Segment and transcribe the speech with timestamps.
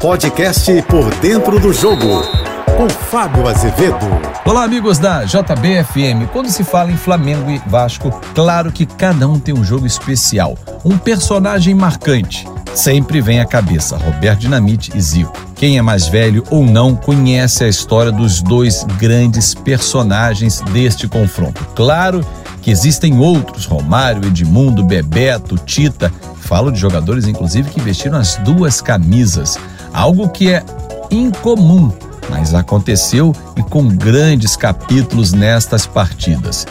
[0.00, 2.22] Podcast Por Dentro do Jogo,
[2.76, 4.06] com Fábio Azevedo.
[4.44, 6.30] Olá, amigos da JBFM.
[6.32, 10.56] Quando se fala em Flamengo e Vasco, claro que cada um tem um jogo especial,
[10.84, 12.46] um personagem marcante.
[12.76, 15.36] Sempre vem à cabeça Roberto Dinamite e Zico.
[15.56, 21.66] Quem é mais velho ou não conhece a história dos dois grandes personagens deste confronto.
[21.74, 22.24] Claro
[22.62, 26.12] que existem outros, Romário, Edmundo, Bebeto, Tita.
[26.36, 29.58] Falo de jogadores, inclusive, que vestiram as duas camisas.
[29.92, 30.64] Algo que é
[31.10, 31.92] incomum,
[32.30, 36.66] mas aconteceu e com grandes capítulos nestas partidas.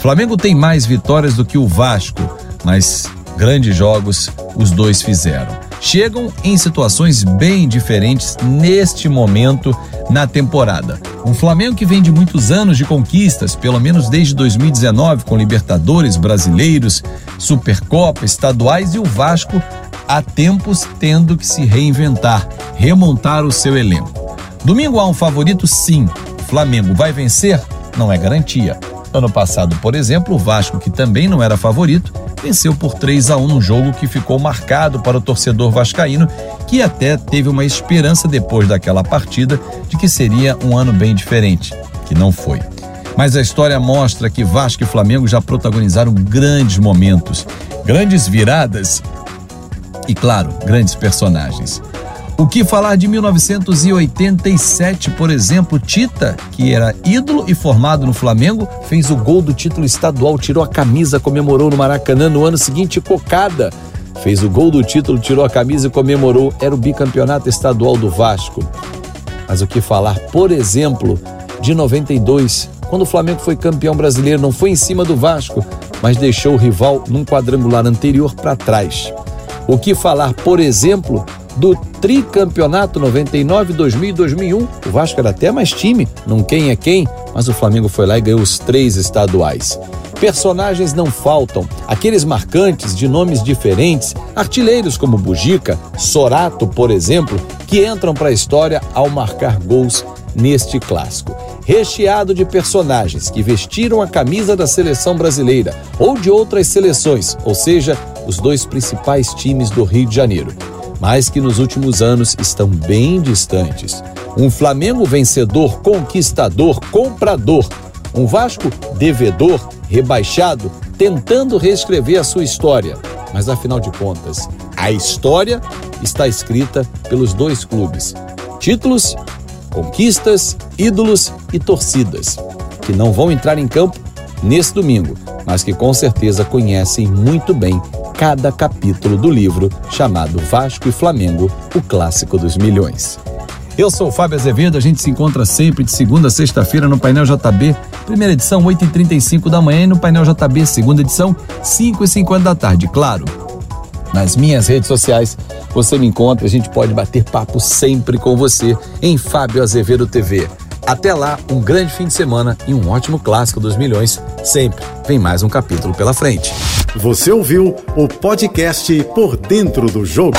[0.00, 2.22] Flamengo tem mais vitórias do que o Vasco,
[2.64, 5.58] mas grandes jogos os dois fizeram.
[5.80, 9.74] Chegam em situações bem diferentes neste momento
[10.10, 11.00] na temporada.
[11.24, 16.16] Um Flamengo que vem de muitos anos de conquistas, pelo menos desde 2019, com Libertadores,
[16.16, 17.02] Brasileiros,
[17.38, 19.62] Supercopa, estaduais e o Vasco
[20.10, 24.36] há tempos tendo que se reinventar, remontar o seu elenco.
[24.64, 26.08] Domingo há um favorito, sim.
[26.48, 27.62] Flamengo vai vencer?
[27.96, 28.76] Não é garantia.
[29.14, 32.12] Ano passado, por exemplo, o Vasco, que também não era favorito,
[32.42, 36.26] venceu por 3 a 1 num jogo que ficou marcado para o torcedor vascaíno,
[36.66, 41.72] que até teve uma esperança depois daquela partida de que seria um ano bem diferente,
[42.06, 42.58] que não foi.
[43.16, 47.46] Mas a história mostra que Vasco e Flamengo já protagonizaram grandes momentos,
[47.84, 49.00] grandes viradas
[50.10, 51.80] e, claro, grandes personagens.
[52.36, 58.68] O que falar de 1987, por exemplo, Tita, que era ídolo e formado no Flamengo,
[58.88, 63.00] fez o gol do título estadual, tirou a camisa, comemorou no Maracanã no ano seguinte,
[63.00, 63.70] cocada.
[64.22, 66.52] Fez o gol do título, tirou a camisa e comemorou.
[66.60, 68.64] Era o bicampeonato estadual do Vasco.
[69.46, 71.20] Mas o que falar, por exemplo,
[71.60, 75.64] de 92, quando o Flamengo foi campeão brasileiro, não foi em cima do Vasco,
[76.02, 79.12] mas deixou o rival num quadrangular anterior para trás.
[79.70, 81.24] O que falar, por exemplo,
[81.56, 84.58] do tricampeonato 99, 2000 e 2001.
[84.58, 88.18] O Vasco era até mais time, não quem é quem, mas o Flamengo foi lá
[88.18, 89.78] e ganhou os três estaduais.
[90.18, 97.86] Personagens não faltam, aqueles marcantes de nomes diferentes, artilheiros como Bugica, Sorato, por exemplo, que
[97.86, 101.34] entram para a história ao marcar gols neste clássico.
[101.64, 107.54] Recheado de personagens que vestiram a camisa da seleção brasileira ou de outras seleções, ou
[107.54, 110.54] seja, os dois principais times do Rio de Janeiro
[111.00, 114.04] mas que nos últimos anos estão bem distantes.
[114.36, 117.66] Um Flamengo vencedor, conquistador, comprador.
[118.14, 122.96] Um Vasco devedor, rebaixado, tentando reescrever a sua história.
[123.32, 125.60] Mas afinal de contas, a história
[126.02, 128.14] está escrita pelos dois clubes.
[128.58, 129.16] Títulos,
[129.70, 132.36] conquistas, ídolos e torcidas,
[132.82, 133.98] que não vão entrar em campo
[134.42, 135.16] nesse domingo,
[135.46, 137.80] mas que com certeza conhecem muito bem
[138.20, 143.18] cada capítulo do livro chamado Vasco e Flamengo, o clássico dos milhões.
[143.78, 146.98] Eu sou o Fábio Azevedo, a gente se encontra sempre de segunda a sexta-feira no
[146.98, 152.54] Painel JB, primeira edição 8h35 da manhã e no Painel JB, segunda edição 5h50 da
[152.54, 153.24] tarde, claro.
[154.12, 155.38] Nas minhas redes sociais
[155.72, 160.46] você me encontra, a gente pode bater papo sempre com você em Fábio Azevedo TV.
[160.86, 164.20] Até lá, um grande fim de semana e um ótimo clássico dos milhões.
[164.44, 166.52] Sempre vem mais um capítulo pela frente.
[166.96, 170.38] Você ouviu o podcast Por Dentro do Jogo.